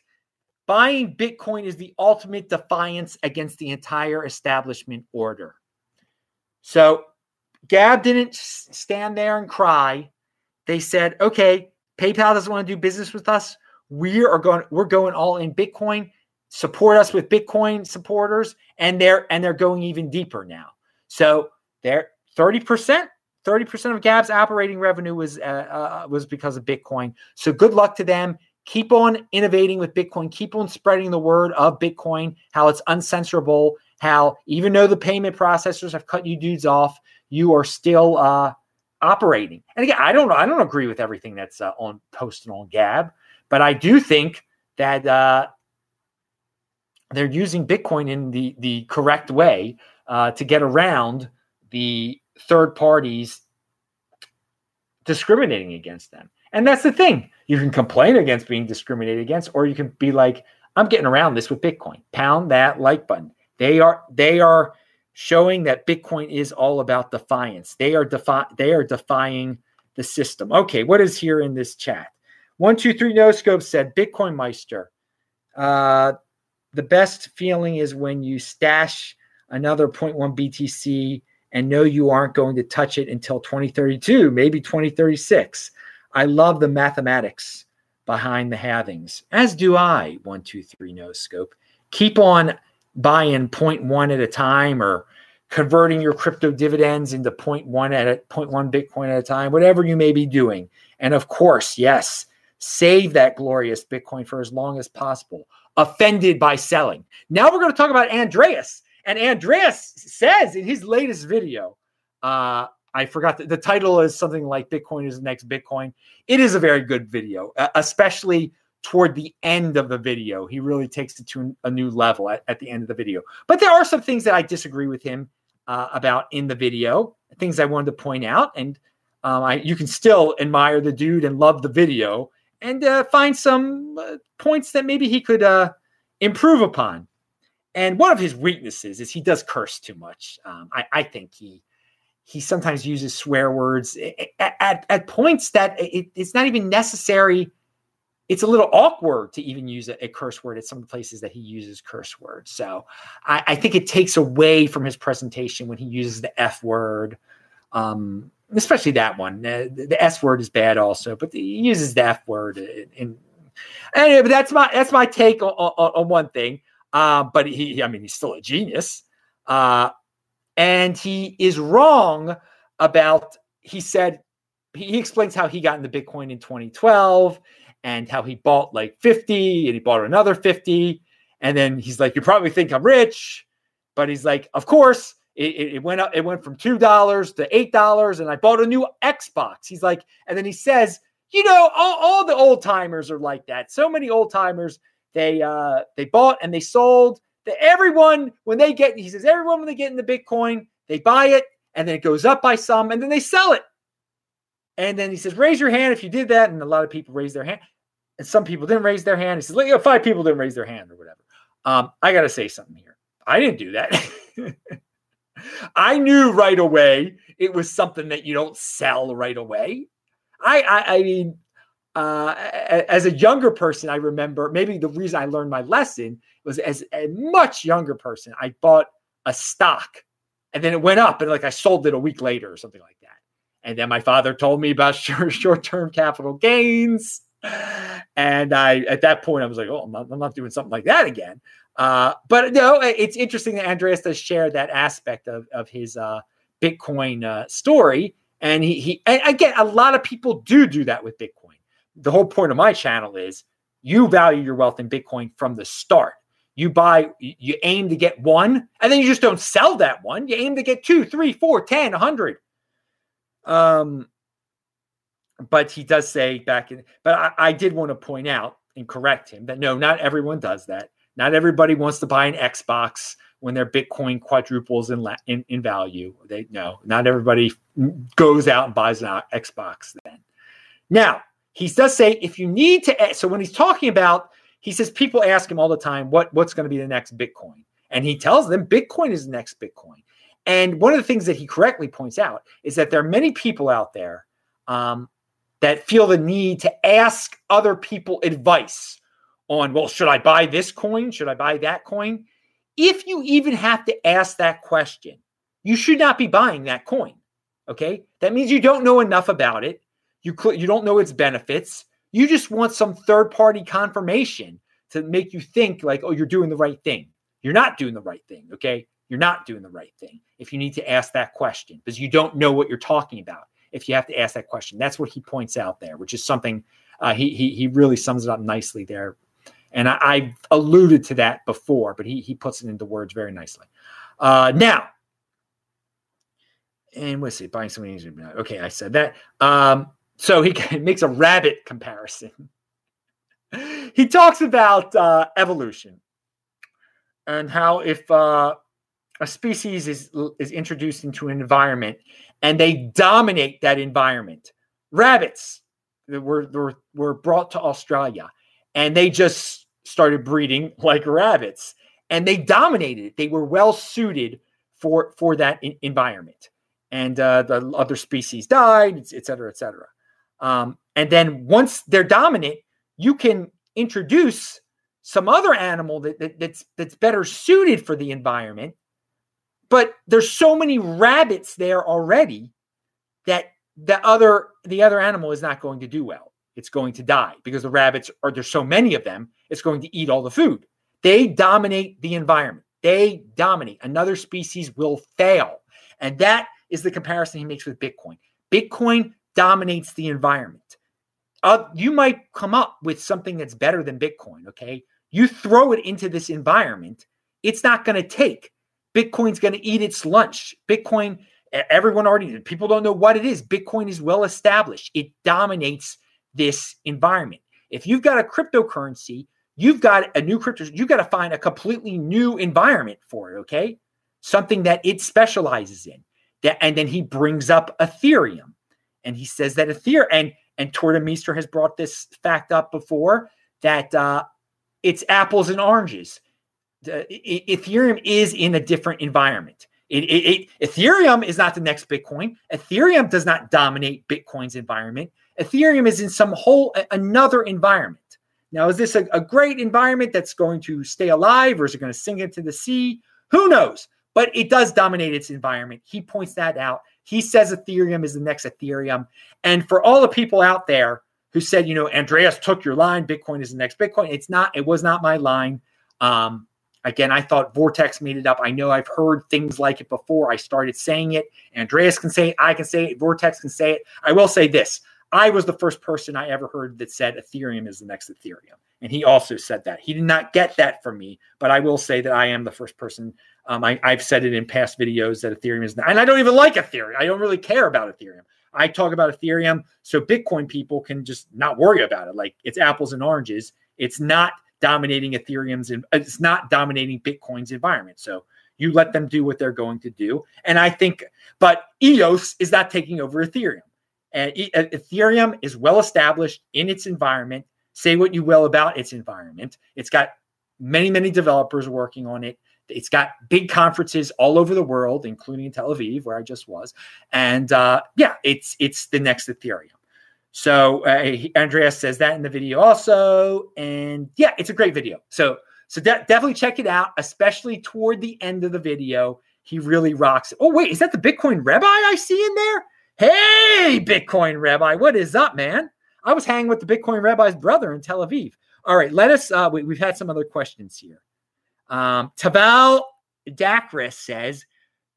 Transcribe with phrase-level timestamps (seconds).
[0.68, 5.56] Buying Bitcoin is the ultimate defiance against the entire establishment order.
[6.62, 7.06] So
[7.68, 10.10] Gab didn't stand there and cry.
[10.66, 13.56] They said, okay, PayPal doesn't want to do business with us.
[13.90, 16.10] We are going, we're going all in Bitcoin.
[16.50, 20.68] Support us with Bitcoin supporters, and they're and they're going even deeper now.
[21.08, 21.50] So
[21.84, 23.08] they're 30%,
[23.46, 27.14] 30% of Gab's operating revenue was uh, uh, was because of Bitcoin.
[27.36, 31.52] So good luck to them keep on innovating with Bitcoin, keep on spreading the word
[31.54, 36.66] of Bitcoin, how it's uncensorable, how even though the payment processors have cut you dudes
[36.66, 38.54] off, you are still uh,
[39.02, 39.64] operating.
[39.76, 43.12] And again, I don't I don't agree with everything that's uh, on posted on Gab,
[43.50, 44.44] but I do think
[44.78, 45.48] that uh,
[47.12, 51.30] they're using Bitcoin in the the correct way uh, to get around
[51.72, 53.42] the third parties
[55.06, 56.30] discriminating against them.
[56.54, 57.30] And that's the thing.
[57.48, 61.36] You can complain against being discriminated against, or you can be like, I'm getting around
[61.36, 62.02] this with Bitcoin.
[62.12, 63.32] Pound that like button.
[63.58, 64.74] They are they are
[65.14, 67.76] showing that Bitcoin is all about defiance.
[67.76, 69.58] They are defi- they are defying
[69.96, 70.52] the system.
[70.52, 72.08] Okay, what is here in this chat?
[72.58, 74.92] One, two, three, no scope said Bitcoin Meister.
[75.56, 76.14] Uh,
[76.74, 79.16] the best feeling is when you stash
[79.50, 81.22] another 0.1 BTC
[81.54, 85.72] and know you aren't going to touch it until 2032, maybe 2036.
[86.16, 87.66] I love the mathematics
[88.06, 90.18] behind the halvings, as do I.
[90.24, 91.54] One, two, three, no scope.
[91.92, 92.58] Keep on
[92.96, 95.06] buying 0.1 at a time or
[95.50, 99.98] converting your crypto dividends into 0.1 at a 0.1 Bitcoin at a time, whatever you
[99.98, 100.70] may be doing.
[101.00, 102.26] And of course, yes,
[102.60, 105.48] save that glorious Bitcoin for as long as possible.
[105.78, 107.04] Offended by selling.
[107.30, 108.82] Now we're going to talk about Andreas.
[109.06, 111.76] And Andreas says in his latest video,
[112.24, 115.94] uh, I forgot the, the title is something like Bitcoin is the next Bitcoin.
[116.28, 120.48] It is a very good video, especially toward the end of the video.
[120.48, 123.22] He really takes it to a new level at, at the end of the video.
[123.48, 125.30] But there are some things that I disagree with him
[125.68, 128.52] uh, about in the video, things I wanted to point out.
[128.56, 128.80] And
[129.24, 132.30] um, I, you can still admire the dude and love the video
[132.62, 135.74] and uh, find some uh, points that maybe he could uh,
[136.22, 137.08] improve upon.
[137.74, 140.40] And one of his weaknesses is he does curse too much.
[140.46, 141.62] Um, I, I, think he
[142.26, 143.96] he sometimes uses swear words
[144.40, 147.52] at, at, at points that it, it's not even necessary.
[148.28, 151.32] It's a little awkward to even use a, a, curse word at some places that
[151.32, 152.50] he uses curse words.
[152.50, 152.88] So
[153.26, 157.20] I, I, think it takes away from his presentation when he uses the F word,
[157.74, 159.44] um, especially that one.
[159.44, 162.58] The, the, S word is bad also, but he uses the F word.
[162.58, 163.18] In, in,
[163.96, 166.62] anyway, but that's my that's my take on, on, on one thing.
[166.92, 169.04] Uh, but he, I mean, he's still a genius.
[169.46, 169.92] Uh,
[170.58, 172.36] and he is wrong
[172.80, 174.22] about, he said,
[174.74, 177.40] he explains how he got into Bitcoin in 2012
[177.84, 181.02] and how he bought like 50 and he bought another 50.
[181.42, 183.46] And then he's like, you probably think I'm rich.
[183.96, 188.20] But he's like, of course, it, it went up, it went from $2 to $8
[188.20, 189.68] and I bought a new Xbox.
[189.68, 191.00] He's like, and then he says,
[191.32, 193.72] you know, all, all the old timers are like that.
[193.72, 194.80] So many old timers
[195.14, 197.20] they uh, they bought and they sold.
[197.46, 201.00] The, everyone when they get, he says, everyone when they get in the Bitcoin, they
[201.00, 203.64] buy it and then it goes up by some and then they sell it.
[204.78, 206.50] And then he says, raise your hand if you did that.
[206.50, 207.62] And a lot of people raise their hand.
[208.18, 209.38] And some people didn't raise their hand.
[209.38, 211.20] He says, like, five people didn't raise their hand or whatever.
[211.64, 212.98] Um, I got to say something here.
[213.26, 214.10] I didn't do that.
[215.76, 219.88] I knew right away it was something that you don't sell right away.
[220.44, 221.38] I, I, I mean,
[221.96, 222.36] uh,
[222.90, 226.84] as a younger person, I remember maybe the reason I learned my lesson was as
[226.94, 228.88] a much younger person, I bought
[229.26, 230.04] a stock
[230.54, 232.82] and then it went up and like I sold it a week later or something
[232.82, 233.10] like that.
[233.64, 237.22] And then my father told me about short term capital gains.
[238.16, 240.72] And I, at that point, I was like, oh, I'm not, I'm not doing something
[240.72, 241.42] like that again.
[241.76, 246.22] Uh, but no, it's interesting that Andreas does share that aspect of, of his uh,
[246.62, 248.16] Bitcoin uh, story.
[248.42, 251.45] And he, he, and again, a lot of people do do that with Bitcoin
[251.96, 253.44] the whole point of my channel is
[253.82, 256.14] you value your wealth in Bitcoin from the start.
[256.56, 260.28] You buy, you aim to get one, and then you just don't sell that one.
[260.28, 262.38] You aim to get two, three, four, ten, a hundred.
[263.44, 264.08] Um,
[265.50, 268.88] but he does say back in, but I, I did want to point out and
[268.88, 270.90] correct him that no, not everyone does that.
[271.18, 276.16] Not everybody wants to buy an Xbox when their Bitcoin quadruples in, in, in value.
[276.26, 277.52] They no, not everybody
[278.16, 280.20] goes out and buys an Xbox then.
[280.90, 281.22] Now,
[281.56, 285.24] he does say if you need to so when he's talking about he says people
[285.24, 287.64] ask him all the time what what's going to be the next bitcoin?
[287.90, 290.04] And he tells them bitcoin is the next bitcoin.
[290.46, 293.32] And one of the things that he correctly points out is that there are many
[293.32, 294.26] people out there
[294.68, 295.10] um,
[295.62, 299.00] that feel the need to ask other people advice
[299.48, 301.10] on well should i buy this coin?
[301.10, 302.26] Should i buy that coin?
[302.78, 305.20] If you even have to ask that question
[305.64, 307.14] you should not be buying that coin
[307.68, 308.04] okay?
[308.20, 309.82] That means you don't know enough about it
[310.26, 311.86] you you don't know its benefits.
[312.12, 316.50] You just want some third party confirmation to make you think like, oh, you're doing
[316.50, 317.10] the right thing.
[317.44, 318.50] You're not doing the right thing.
[318.54, 320.20] Okay, you're not doing the right thing.
[320.40, 323.44] If you need to ask that question because you don't know what you're talking about,
[323.72, 326.24] if you have to ask that question, that's what he points out there, which is
[326.24, 326.64] something
[327.00, 329.18] uh, he, he he really sums it up nicely there.
[329.72, 333.32] And I, I alluded to that before, but he he puts it into words very
[333.32, 333.68] nicely.
[334.18, 334.90] Uh, now,
[336.96, 338.32] and let's see, buying something.
[338.38, 339.16] Okay, I said that.
[339.40, 342.32] Um, so he makes a rabbit comparison.
[343.94, 346.00] he talks about uh, evolution
[347.28, 348.56] and how if uh,
[349.22, 351.98] a species is is introduced into an environment
[352.42, 354.52] and they dominate that environment,
[354.92, 355.62] rabbits
[356.08, 358.30] were were, were brought to Australia
[358.74, 361.76] and they just started breeding like rabbits
[362.10, 363.18] and they dominated it.
[363.18, 364.40] They were well suited
[364.76, 366.50] for for that environment,
[366.92, 369.88] and uh, the other species died, et cetera, et cetera.
[370.40, 372.58] Um, and then once they're dominant,
[372.98, 374.60] you can introduce
[375.02, 378.74] some other animal that, that, that's that's better suited for the environment.
[379.70, 382.52] But there's so many rabbits there already
[383.26, 383.46] that
[383.78, 386.34] the other the other animal is not going to do well.
[386.56, 389.30] It's going to die because the rabbits are there's so many of them.
[389.50, 390.66] It's going to eat all the food.
[391.04, 392.66] They dominate the environment.
[392.82, 393.80] They dominate.
[393.84, 395.60] Another species will fail,
[396.00, 398.18] and that is the comparison he makes with Bitcoin.
[398.52, 400.78] Bitcoin dominates the environment.
[401.44, 404.48] Uh, you might come up with something that's better than Bitcoin.
[404.48, 404.84] Okay.
[405.12, 407.06] You throw it into this environment,
[407.44, 408.52] it's not going to take.
[408.96, 410.56] Bitcoin's going to eat its lunch.
[410.68, 411.20] Bitcoin
[411.70, 413.42] Everyone already, people don't know what it is.
[413.42, 415.98] Bitcoin is well established, it dominates
[416.34, 417.42] this environment.
[417.70, 421.38] If you've got a cryptocurrency, you've got a new crypto, you've got to find a
[421.38, 423.78] completely new environment for it, okay?
[424.20, 426.04] Something that it specializes in.
[426.44, 428.54] That, and then he brings up Ethereum.
[429.06, 433.30] And he says that Ethereum, and, and Torda Meester has brought this fact up before
[433.62, 434.24] that uh,
[434.84, 436.20] it's apples and oranges.
[436.82, 437.06] The,
[437.48, 439.68] Ethereum is in a different environment.
[439.90, 442.36] It, it, Ethereum is not the next Bitcoin.
[442.52, 445.12] Ethereum does not dominate Bitcoin's environment.
[445.40, 448.00] Ethereum is in some whole another environment.
[448.52, 451.80] Now, is this a, a great environment that's going to stay alive or is it
[451.80, 453.02] going to sink into the sea?
[453.32, 453.88] Who knows?
[454.14, 455.82] But it does dominate its environment.
[455.84, 456.82] He points that out.
[457.06, 459.08] He says Ethereum is the next Ethereum.
[459.44, 463.08] And for all the people out there who said, you know, Andreas took your line,
[463.08, 465.62] Bitcoin is the next Bitcoin, it's not, it was not my line.
[466.02, 466.48] Um,
[466.86, 468.40] Again, I thought Vortex made it up.
[468.44, 470.32] I know I've heard things like it before.
[470.32, 471.26] I started saying it.
[471.58, 472.36] Andreas can say it.
[472.38, 473.00] I can say it.
[473.00, 473.82] Vortex can say it.
[474.04, 474.82] I will say this
[475.12, 478.60] I was the first person I ever heard that said Ethereum is the next Ethereum.
[478.84, 479.80] And he also said that.
[479.80, 482.52] He did not get that from me, but I will say that I am the
[482.52, 483.16] first person.
[483.48, 486.20] Um, I, have said it in past videos that Ethereum is not, and I don't
[486.20, 486.96] even like Ethereum.
[486.98, 488.22] I don't really care about Ethereum.
[488.56, 492.16] I talk about Ethereum so Bitcoin people can just not worry about it.
[492.16, 493.54] Like it's apples and oranges.
[493.78, 498.00] It's not dominating Ethereum's and it's not dominating Bitcoin's environment.
[498.00, 498.24] So
[498.58, 500.24] you let them do what they're going to do.
[500.46, 501.04] And I think,
[501.40, 503.60] but EOS is not taking over Ethereum.
[504.14, 507.46] And Ethereum is well established in its environment.
[507.74, 509.58] Say what you will about its environment.
[509.76, 510.12] It's got
[510.58, 512.40] many, many developers working on it.
[512.70, 516.48] It's got big conferences all over the world, including in Tel Aviv, where I just
[516.48, 516.74] was.
[517.12, 519.70] And uh, yeah, it's it's the next Ethereum.
[520.32, 525.00] So uh, Andreas says that in the video also, and yeah, it's a great video.
[525.10, 529.22] So so de- definitely check it out, especially toward the end of the video.
[529.44, 530.34] He really rocks.
[530.40, 532.66] Oh wait, is that the Bitcoin Rabbi I see in there?
[532.98, 535.70] Hey, Bitcoin Rabbi, what is up, man?
[536.04, 538.34] I was hanging with the Bitcoin Rabbi's brother in Tel Aviv.
[538.64, 539.32] All right, let us.
[539.32, 541.02] Uh, we, have had some other questions here.
[541.70, 542.82] Um, Taval
[543.30, 544.46] Dakris says,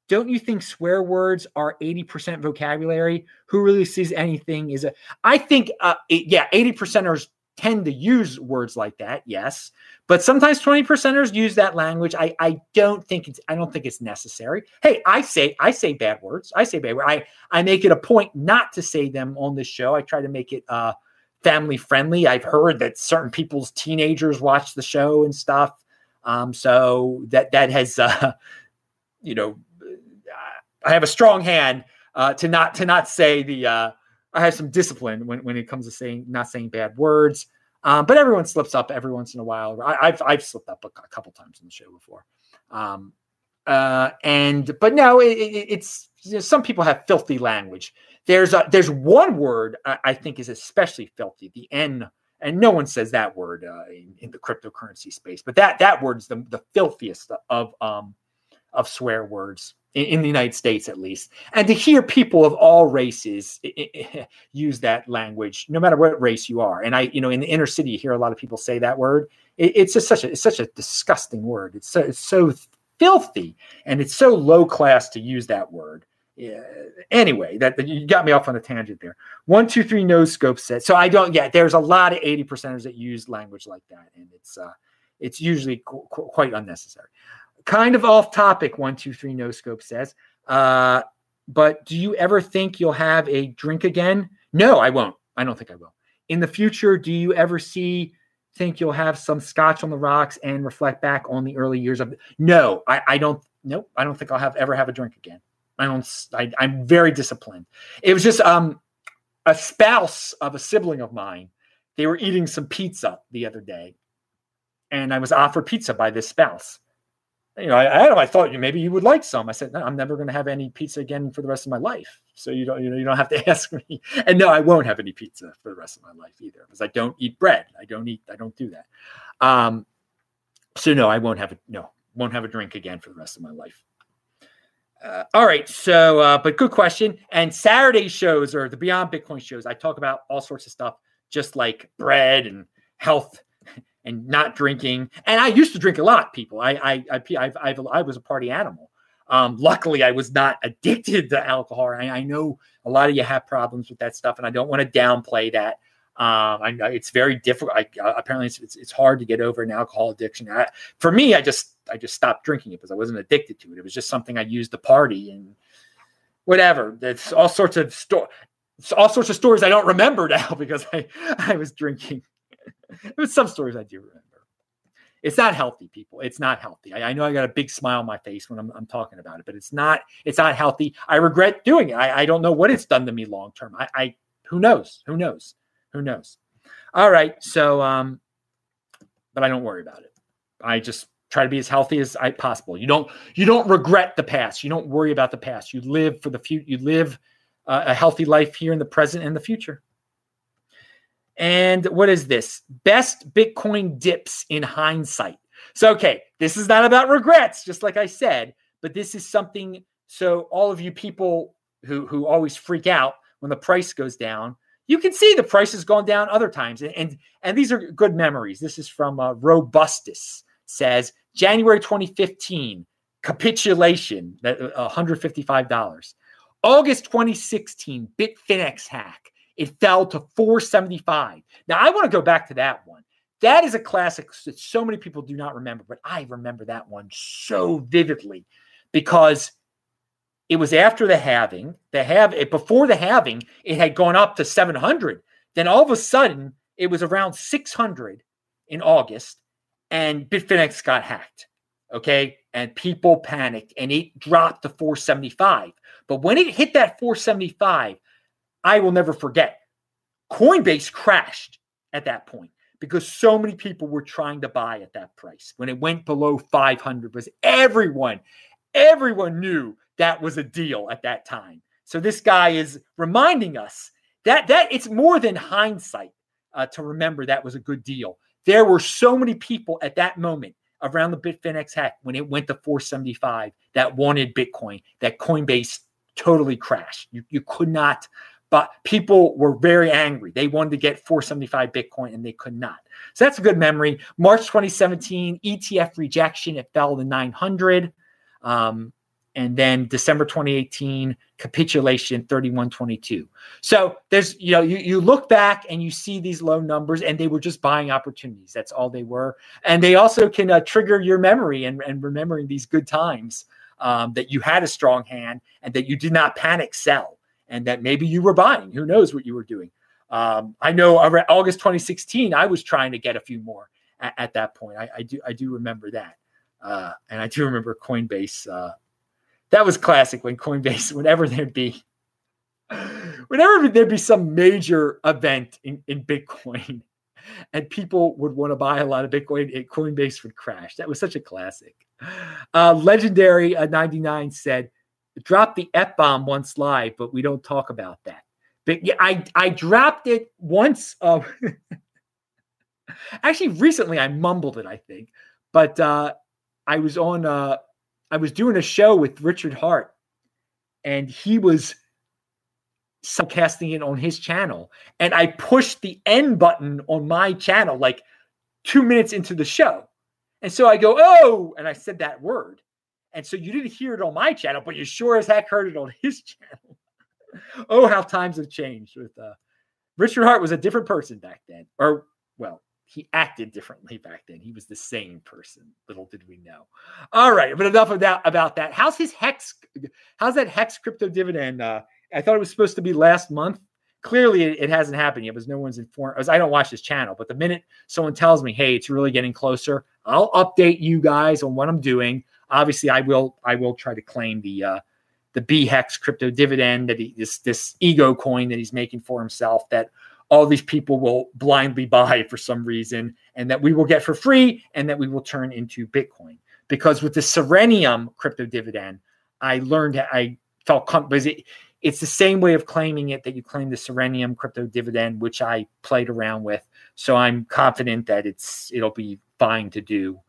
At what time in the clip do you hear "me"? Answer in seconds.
78.24-78.32, 123.72-124.00, 161.12-161.32, 183.12-183.26, 398.42-398.54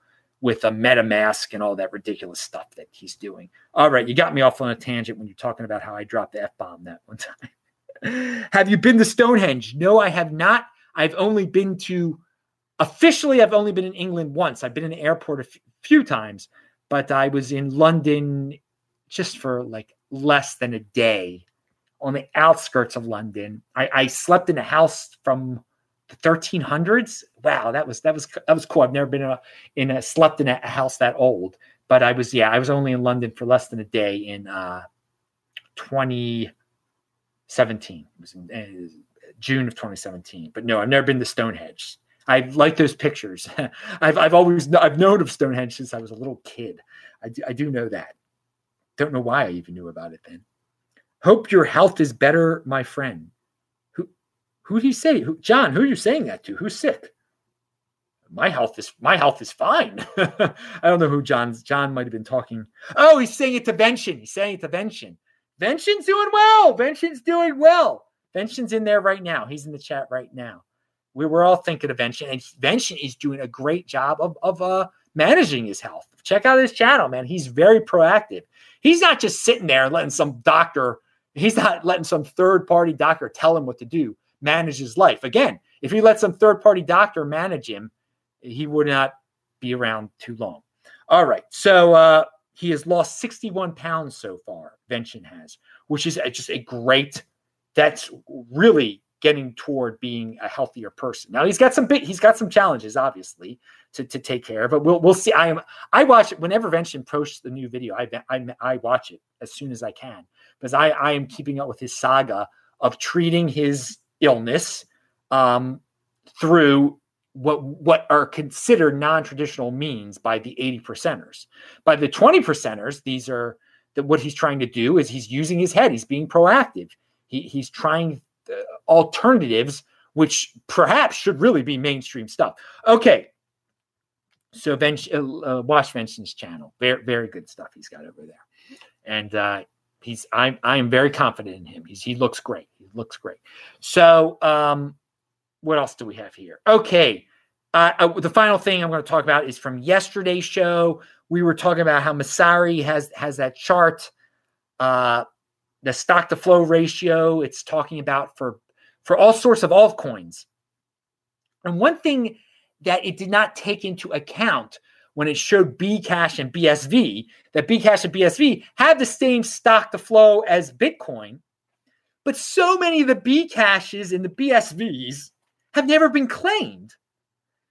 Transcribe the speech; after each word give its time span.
with 0.41 0.63
a 0.63 0.69
MetaMask 0.69 1.53
and 1.53 1.61
all 1.61 1.75
that 1.75 1.91
ridiculous 1.91 2.39
stuff 2.39 2.73
that 2.75 2.87
he's 2.91 3.17
doing. 3.17 3.49
All 3.73 3.89
right, 3.89 4.07
you 4.07 4.13
got 4.15 4.33
me 4.33 4.41
off 4.41 4.61
on 4.61 4.69
a 4.69 4.75
tangent 4.75 5.17
when 5.17 5.27
you're 5.27 5.35
talking 5.35 5.65
about 5.65 5.81
how 5.81 5.93
I 5.93 6.05
dropped 6.05 6.33
the 6.33 6.43
F 6.43 6.51
bomb 6.57 6.85
that 6.85 7.01
one 7.05 7.17
time 7.17 7.49
have 8.03 8.69
you 8.69 8.77
been 8.77 8.97
to 8.97 9.05
Stonehenge? 9.05 9.75
No, 9.75 9.99
I 9.99 10.09
have 10.09 10.31
not. 10.31 10.67
I've 10.95 11.15
only 11.15 11.45
been 11.45 11.77
to 11.79 12.19
officially, 12.79 13.41
I've 13.41 13.53
only 13.53 13.71
been 13.71 13.85
in 13.85 13.93
England 13.93 14.33
once. 14.33 14.63
I've 14.63 14.73
been 14.73 14.85
in 14.85 14.91
the 14.91 15.01
airport 15.01 15.41
a 15.41 15.43
f- 15.43 15.59
few 15.83 16.03
times, 16.03 16.49
but 16.89 17.11
I 17.11 17.27
was 17.27 17.51
in 17.51 17.69
London 17.69 18.53
just 19.09 19.37
for 19.39 19.63
like 19.63 19.93
less 20.11 20.55
than 20.55 20.73
a 20.73 20.79
day 20.79 21.45
on 22.01 22.13
the 22.13 22.27
outskirts 22.35 22.95
of 22.95 23.05
London. 23.05 23.61
I, 23.75 23.89
I 23.93 24.07
slept 24.07 24.49
in 24.49 24.57
a 24.57 24.63
house 24.63 25.17
from 25.23 25.63
the 26.07 26.15
1300s. 26.17 27.23
Wow, 27.43 27.71
that 27.71 27.87
was 27.87 28.01
that 28.01 28.13
was 28.13 28.27
that 28.47 28.53
was 28.53 28.65
cool. 28.65 28.83
I've 28.83 28.93
never 28.93 29.09
been 29.09 29.21
in 29.21 29.29
a, 29.29 29.41
in 29.75 29.91
a 29.91 30.01
slept 30.01 30.41
in 30.41 30.47
a 30.47 30.65
house 30.65 30.97
that 30.97 31.15
old, 31.17 31.57
but 31.87 32.01
I 32.03 32.13
was 32.13 32.33
yeah, 32.33 32.49
I 32.49 32.59
was 32.59 32.69
only 32.69 32.93
in 32.93 33.03
London 33.03 33.31
for 33.31 33.45
less 33.45 33.67
than 33.67 33.79
a 33.79 33.85
day 33.85 34.15
in 34.15 34.47
uh 34.47 34.83
2017. 37.49 37.99
It 37.99 38.21
was 38.21 38.33
in, 38.33 38.49
uh, 38.53 39.31
June 39.39 39.67
of 39.67 39.75
2017. 39.75 40.51
But 40.53 40.65
no, 40.65 40.79
I've 40.79 40.89
never 40.89 41.05
been 41.05 41.19
to 41.19 41.25
Stonehenge. 41.25 41.97
I 42.27 42.41
like 42.41 42.75
those 42.75 42.95
pictures. 42.95 43.49
I've, 44.01 44.17
I've 44.17 44.33
always 44.33 44.73
I've 44.75 44.99
known 44.99 45.21
of 45.21 45.31
Stonehenge 45.31 45.75
since 45.75 45.93
I 45.93 45.99
was 45.99 46.11
a 46.11 46.15
little 46.15 46.41
kid. 46.43 46.79
I 47.23 47.29
do, 47.29 47.41
I 47.47 47.53
do 47.53 47.71
know 47.71 47.89
that. 47.89 48.15
Don't 48.97 49.13
know 49.13 49.19
why 49.19 49.45
I 49.45 49.51
even 49.51 49.73
knew 49.73 49.87
about 49.87 50.13
it 50.13 50.21
then. 50.27 50.41
Hope 51.23 51.51
your 51.51 51.65
health 51.65 51.99
is 51.99 52.13
better, 52.13 52.61
my 52.65 52.83
friend. 52.83 53.31
Who 53.93 54.07
who 54.61 54.77
he 54.77 54.93
say? 54.93 55.21
Who, 55.21 55.37
John, 55.39 55.73
who 55.73 55.81
are 55.81 55.85
you 55.85 55.95
saying 55.95 56.25
that 56.25 56.43
to? 56.45 56.55
Who's 56.55 56.77
sick? 56.77 57.13
My 58.31 58.49
health 58.49 58.77
is 58.77 58.93
my 59.01 59.17
health 59.17 59.41
is 59.41 59.51
fine. 59.51 60.05
I 60.17 60.53
don't 60.83 60.99
know 60.99 61.09
who 61.09 61.23
John's 61.23 61.63
John 61.63 61.93
might 61.93 62.05
have 62.05 62.13
been 62.13 62.23
talking. 62.23 62.67
Oh, 62.95 63.17
he's 63.17 63.35
saying 63.35 63.55
it 63.55 63.65
to 63.65 63.73
Vention. 63.73 64.19
He's 64.19 64.31
saying 64.31 64.55
it 64.55 64.61
to 64.61 64.67
Vention. 64.67 65.17
Vention's 65.59 66.05
doing 66.05 66.29
well. 66.31 66.73
Vention's 66.73 67.21
doing 67.21 67.59
well. 67.59 68.05
Vention's 68.33 68.73
in 68.73 68.83
there 68.83 69.01
right 69.01 69.21
now. 69.21 69.45
He's 69.45 69.65
in 69.65 69.71
the 69.71 69.79
chat 69.79 70.07
right 70.09 70.33
now. 70.33 70.63
We 71.13 71.25
were 71.25 71.43
all 71.43 71.57
thinking 71.57 71.91
of 71.91 71.97
Vention, 71.97 72.29
and 72.29 72.43
Vention 72.59 72.97
is 72.97 73.15
doing 73.15 73.41
a 73.41 73.47
great 73.47 73.87
job 73.87 74.17
of, 74.21 74.37
of 74.41 74.61
uh, 74.61 74.87
managing 75.15 75.65
his 75.65 75.81
health. 75.81 76.07
Check 76.23 76.45
out 76.45 76.59
his 76.59 76.71
channel, 76.71 77.09
man. 77.09 77.25
He's 77.25 77.47
very 77.47 77.79
proactive. 77.81 78.43
He's 78.81 79.01
not 79.01 79.19
just 79.19 79.43
sitting 79.43 79.67
there 79.67 79.89
letting 79.89 80.11
some 80.11 80.39
doctor, 80.41 80.99
he's 81.33 81.57
not 81.57 81.83
letting 81.83 82.03
some 82.03 82.23
third 82.23 82.67
party 82.67 82.93
doctor 82.93 83.27
tell 83.27 83.57
him 83.57 83.65
what 83.65 83.79
to 83.79 83.85
do, 83.85 84.15
manage 84.41 84.77
his 84.77 84.97
life. 84.97 85.23
Again, 85.23 85.59
if 85.81 85.91
he 85.91 85.99
let 85.99 86.19
some 86.19 86.33
third 86.33 86.61
party 86.61 86.81
doctor 86.81 87.25
manage 87.25 87.67
him, 87.67 87.91
he 88.41 88.67
would 88.67 88.87
not 88.87 89.13
be 89.59 89.73
around 89.73 90.09
too 90.19 90.35
long. 90.37 90.61
All 91.09 91.25
right. 91.25 91.43
So 91.49 91.93
uh, 91.93 92.25
he 92.59 92.71
has 92.71 92.85
lost 92.85 93.21
61 93.21 93.73
pounds 93.73 94.17
so 94.17 94.37
far, 94.45 94.73
Vention 94.89 95.23
has, 95.23 95.57
which 95.87 96.05
is 96.05 96.19
just 96.33 96.49
a 96.49 96.59
great, 96.59 97.23
that's 97.73 98.09
really 98.51 99.01
getting 99.21 99.53
toward 99.53 99.97
being 100.01 100.37
a 100.41 100.49
healthier 100.49 100.89
person. 100.89 101.31
Now 101.31 101.45
he's 101.45 101.57
got 101.57 101.73
some 101.73 101.85
big, 101.85 102.03
he's 102.03 102.19
got 102.19 102.37
some 102.37 102.49
challenges, 102.49 102.97
obviously, 102.97 103.61
to, 103.93 104.03
to 104.03 104.19
take 104.19 104.43
care 104.43 104.65
of, 104.65 104.71
but 104.71 104.83
we'll, 104.83 104.99
we'll 104.99 105.13
see. 105.13 105.31
I 105.31 105.47
am, 105.47 105.61
I 105.93 106.03
watch 106.03 106.33
it 106.33 106.39
whenever 106.41 106.67
Vention 106.67 107.01
posts 107.01 107.39
the 107.39 107.49
new 107.49 107.69
video. 107.69 107.95
I, 107.95 108.09
I, 108.29 108.45
I 108.59 108.75
watch 108.77 109.11
it 109.11 109.21
as 109.39 109.53
soon 109.53 109.71
as 109.71 109.81
I 109.81 109.93
can 109.93 110.25
because 110.59 110.73
I, 110.73 110.89
I 110.89 111.13
am 111.13 111.27
keeping 111.27 111.61
up 111.61 111.69
with 111.69 111.79
his 111.79 111.97
saga 111.97 112.45
of 112.81 112.97
treating 112.97 113.47
his 113.47 113.99
illness 114.19 114.85
um, 115.31 115.79
through 116.41 116.99
what 117.33 117.63
what 117.63 118.05
are 118.09 118.25
considered 118.25 118.99
non-traditional 118.99 119.71
means 119.71 120.17
by 120.17 120.39
the 120.39 120.59
80 120.59 120.79
percenters. 120.81 121.45
By 121.83 121.95
the 121.95 122.07
20 122.07 122.41
percenters, 122.41 123.03
these 123.03 123.29
are 123.29 123.57
that 123.95 124.03
what 124.03 124.19
he's 124.19 124.33
trying 124.33 124.59
to 124.59 124.65
do 124.65 124.97
is 124.97 125.09
he's 125.09 125.29
using 125.29 125.59
his 125.59 125.73
head. 125.73 125.91
He's 125.91 126.05
being 126.05 126.27
proactive. 126.27 126.89
He, 127.27 127.41
he's 127.41 127.69
trying 127.69 128.21
uh, 128.51 128.61
alternatives, 128.87 129.83
which 130.13 130.53
perhaps 130.67 131.15
should 131.15 131.41
really 131.41 131.63
be 131.63 131.77
mainstream 131.77 132.27
stuff. 132.27 132.55
Okay. 132.87 133.27
So 134.51 134.75
Vench, 134.75 135.13
uh, 135.13 135.59
uh, 135.59 135.61
watch 135.61 135.93
channel. 136.33 136.73
Very, 136.79 137.03
very 137.03 137.27
good 137.27 137.47
stuff 137.47 137.67
he's 137.75 137.87
got 137.87 138.01
over 138.01 138.25
there. 138.25 138.79
And 139.05 139.35
uh, 139.35 139.63
he's 140.01 140.25
I'm 140.31 140.57
I 140.63 140.77
am 140.77 140.89
very 140.89 141.09
confident 141.09 141.55
in 141.55 141.65
him. 141.65 141.83
He's 141.85 142.01
he 142.01 142.15
looks 142.15 142.39
great. 142.39 142.67
He 142.77 142.87
looks 142.93 143.17
great. 143.17 143.37
So 143.79 144.37
um 144.41 144.95
what 145.61 145.77
else 145.77 145.95
do 145.95 146.05
we 146.05 146.15
have 146.15 146.33
here? 146.35 146.59
Okay. 146.67 147.25
Uh, 147.73 147.91
uh, 147.99 148.07
the 148.19 148.29
final 148.29 148.57
thing 148.57 148.83
I'm 148.83 148.89
going 148.89 149.03
to 149.03 149.07
talk 149.07 149.23
about 149.23 149.47
is 149.47 149.57
from 149.57 149.77
yesterday's 149.77 150.45
show. 150.45 151.01
We 151.29 151.43
were 151.43 151.53
talking 151.53 151.81
about 151.81 152.01
how 152.01 152.13
Messari 152.13 152.83
has 152.83 153.11
has 153.15 153.37
that 153.37 153.55
chart, 153.55 154.09
uh, 154.79 155.25
the 155.83 155.93
stock 155.93 156.29
to 156.29 156.35
flow 156.35 156.63
ratio. 156.63 157.41
It's 157.41 157.61
talking 157.61 157.99
about 157.99 158.37
for 158.37 158.59
for 159.03 159.17
all 159.17 159.33
sorts 159.33 159.63
of 159.63 159.69
altcoins. 159.69 160.45
And 161.63 161.79
one 161.79 161.97
thing 161.97 162.37
that 162.81 163.05
it 163.05 163.17
did 163.17 163.29
not 163.29 163.55
take 163.55 163.85
into 163.85 164.11
account 164.13 164.79
when 165.13 165.27
it 165.27 165.37
showed 165.37 165.77
Bcash 165.77 166.39
and 166.39 166.51
BSV 166.51 167.25
that 167.53 167.67
Bcash 167.67 168.05
and 168.05 168.13
BSV 168.13 168.63
have 168.75 168.99
the 168.99 169.05
same 169.05 169.43
stock 169.43 169.91
to 169.91 169.97
flow 169.97 170.39
as 170.41 170.71
Bitcoin, 170.71 171.39
but 172.23 172.37
so 172.37 172.77
many 172.77 173.01
of 173.01 173.07
the 173.07 173.15
Bcashes 173.15 174.13
and 174.13 174.23
the 174.23 174.29
BSVs 174.29 175.31
have 175.73 175.87
never 175.87 176.09
been 176.09 176.27
claimed. 176.27 176.93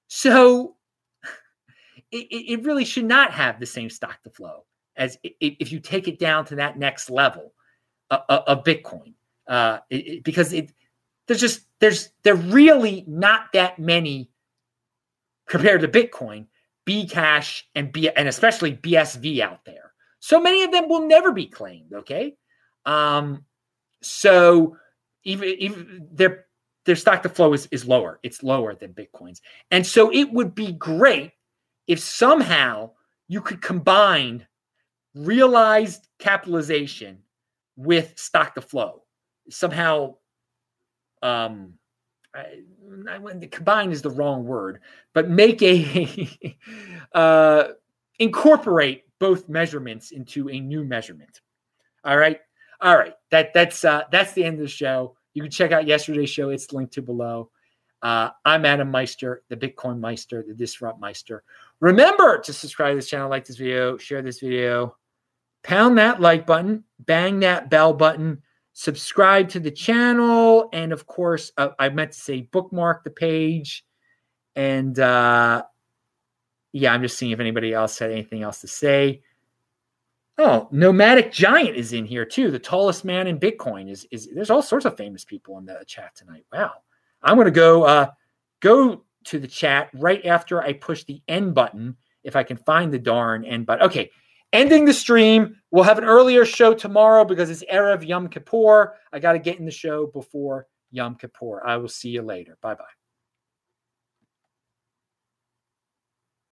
So 0.09 0.77
it, 2.13 2.27
it 2.31 2.65
really 2.65 2.85
should 2.85 3.05
not 3.05 3.33
have 3.33 3.61
the 3.61 3.67
same 3.67 3.91
stock 3.91 4.23
to 4.23 4.31
flow 4.31 4.65
as 4.97 5.17
if 5.23 5.71
you 5.71 5.79
take 5.79 6.09
it 6.09 6.19
down 6.19 6.45
to 6.47 6.57
that 6.57 6.77
next 6.77 7.09
level 7.09 7.55
of, 8.11 8.65
Bitcoin, 8.65 9.15
uh, 9.47 9.79
it, 9.91 10.25
because 10.25 10.53
it 10.53 10.73
there's 11.27 11.41
just 11.41 11.63
there's 11.79 12.11
there 12.25 12.35
really 12.35 13.05
not 13.07 13.53
that 13.53 13.79
many 13.79 14.31
compared 15.47 15.83
to 15.83 15.89
Bitcoin, 15.89 16.47
Bcash 16.87 17.63
and 17.75 17.93
B 17.93 18.11
and 18.11 18.29
especially 18.29 18.77
BSV 18.77 19.41
out 19.41 19.65
there. 19.65 19.93
So 20.21 20.41
many 20.41 20.65
of 20.65 20.73
them 20.73 20.89
will 20.89 21.07
never 21.07 21.33
be 21.33 21.47
claimed. 21.47 21.93
Okay, 21.93 22.37
um, 22.85 23.45
so 24.03 24.77
even 25.25 25.49
even 25.49 26.09
they're 26.13 26.47
their 26.89 26.97
stock 26.97 27.23
to 27.23 27.29
flow 27.29 27.53
is, 27.53 27.69
is 27.71 27.87
lower. 27.87 28.19
It's 28.23 28.43
lower 28.43 28.75
than 28.75 28.95
Bitcoin's. 28.95 29.43
And 29.71 29.87
so 29.87 30.11
it 30.11 30.33
would 30.33 30.55
be 30.55 30.73
great 30.73 31.33
if 31.87 32.01
somehow 32.01 32.93
you 33.29 33.43
could 33.43 33.61
combine 33.61 34.47
realized 35.15 36.09
capitalization 36.19 37.19
with 37.77 38.15
stock 38.17 38.55
to 38.55 38.63
flow. 38.63 39.03
Somehow, 39.51 40.15
um, 41.21 41.75
I, 42.35 42.63
I, 43.07 43.47
combine 43.51 43.93
is 43.93 44.01
the 44.01 44.11
wrong 44.11 44.47
word, 44.47 44.81
but 45.13 45.29
make 45.29 45.61
a 45.61 46.57
uh, 47.13 47.65
incorporate 48.19 49.05
both 49.19 49.47
measurements 49.47 50.11
into 50.11 50.49
a 50.49 50.59
new 50.59 50.85
measurement. 50.85 51.43
All 52.03 52.17
right, 52.17 52.41
all 52.81 52.97
right. 52.97 53.13
That 53.31 53.53
that's 53.53 53.85
uh, 53.85 54.05
that's 54.11 54.33
the 54.33 54.45
end 54.45 54.55
of 54.55 54.63
the 54.63 54.69
show. 54.69 55.18
You 55.39 55.43
can 55.43 55.53
check 55.53 55.71
out 55.71 55.87
yesterday's 55.87 56.31
show. 56.31 56.51
It's 56.51 56.73
linked 56.73 56.95
to 56.95 57.01
below. 57.01 57.53
Uh, 58.03 58.31
I'm 58.45 58.67
Adam 58.67 58.91
Meister, 58.91 59.45
the 59.49 59.57
Bitcoin 59.57 60.01
Meister, 60.01 60.43
the 60.45 60.53
Disrupt 60.53 60.99
Meister. 60.99 61.45
Remember 61.79 62.41
to 62.41 62.53
subscribe 62.53 62.91
to 62.91 62.97
this 62.97 63.09
channel, 63.09 63.31
like 63.31 63.45
this 63.45 63.57
video, 63.57 63.97
share 63.99 64.21
this 64.21 64.41
video, 64.41 64.97
pound 65.63 65.97
that 65.99 66.21
like 66.21 66.45
button, 66.45 66.83
bang 66.99 67.39
that 67.39 67.71
bell 67.71 67.93
button, 67.93 68.43
subscribe 68.73 69.49
to 69.51 69.61
the 69.61 69.71
channel, 69.71 70.71
and 70.73 70.93
of 70.93 71.07
course, 71.07 71.53
uh, 71.57 71.69
I 71.79 71.89
meant 71.91 72.11
to 72.15 72.19
say 72.19 72.41
bookmark 72.41 73.05
the 73.05 73.11
page. 73.11 73.85
And 74.57 74.99
uh, 74.99 75.63
yeah, 76.73 76.93
I'm 76.93 77.03
just 77.03 77.17
seeing 77.17 77.31
if 77.31 77.39
anybody 77.39 77.73
else 77.73 77.97
had 77.97 78.11
anything 78.11 78.43
else 78.43 78.61
to 78.63 78.67
say. 78.67 79.23
Oh, 80.41 80.69
Nomadic 80.71 81.33
Giant 81.33 81.77
is 81.77 81.93
in 81.93 82.05
here 82.05 82.25
too. 82.25 82.53
The 82.53 82.61
tallest 82.61 83.05
man 83.05 83.27
in 83.27 83.41
Bitcoin 83.41 83.91
is 83.91 84.07
is. 84.13 84.29
There's 84.33 84.51
all 84.51 84.63
sorts 84.63 84.85
of 84.85 84.97
famous 84.97 85.25
people 85.25 85.59
in 85.59 85.67
the 85.67 85.83
chat 85.87 86.15
tonight. 86.15 86.45
Wow, 86.53 86.75
I'm 87.23 87.37
gonna 87.37 87.51
go 87.51 87.83
uh, 87.83 88.11
go 88.61 89.05
to 89.25 89.39
the 89.41 89.49
chat 89.49 89.91
right 89.95 90.25
after 90.25 90.63
I 90.63 90.75
push 90.75 91.03
the 91.05 91.21
end 91.27 91.55
button 91.55 91.97
if 92.23 92.37
I 92.37 92.45
can 92.45 92.57
find 92.57 92.93
the 92.93 93.01
darn 93.01 93.45
end 93.45 93.67
button. 93.67 93.85
Okay, 93.87 94.11
ending 94.53 94.85
the 94.85 94.93
stream. 94.93 95.57
We'll 95.73 95.83
have 95.83 95.99
an 95.99 96.05
earlier 96.05 96.45
show 96.45 96.73
tomorrow 96.73 97.25
because 97.25 97.51
it's 97.51 97.65
erev 97.65 98.07
Yom 98.07 98.29
Kippur. 98.29 98.95
I 99.13 99.19
got 99.19 99.33
to 99.33 99.41
get 99.41 99.59
in 99.59 99.65
the 99.65 99.73
show 99.73 100.07
before 100.07 100.69
Yom 100.93 101.17
Kippur. 101.17 101.67
I 101.67 101.77
will 101.79 101.89
see 101.89 102.11
you 102.11 102.23
later. 102.23 102.57
Bye 102.63 102.75
bye. 102.75 102.98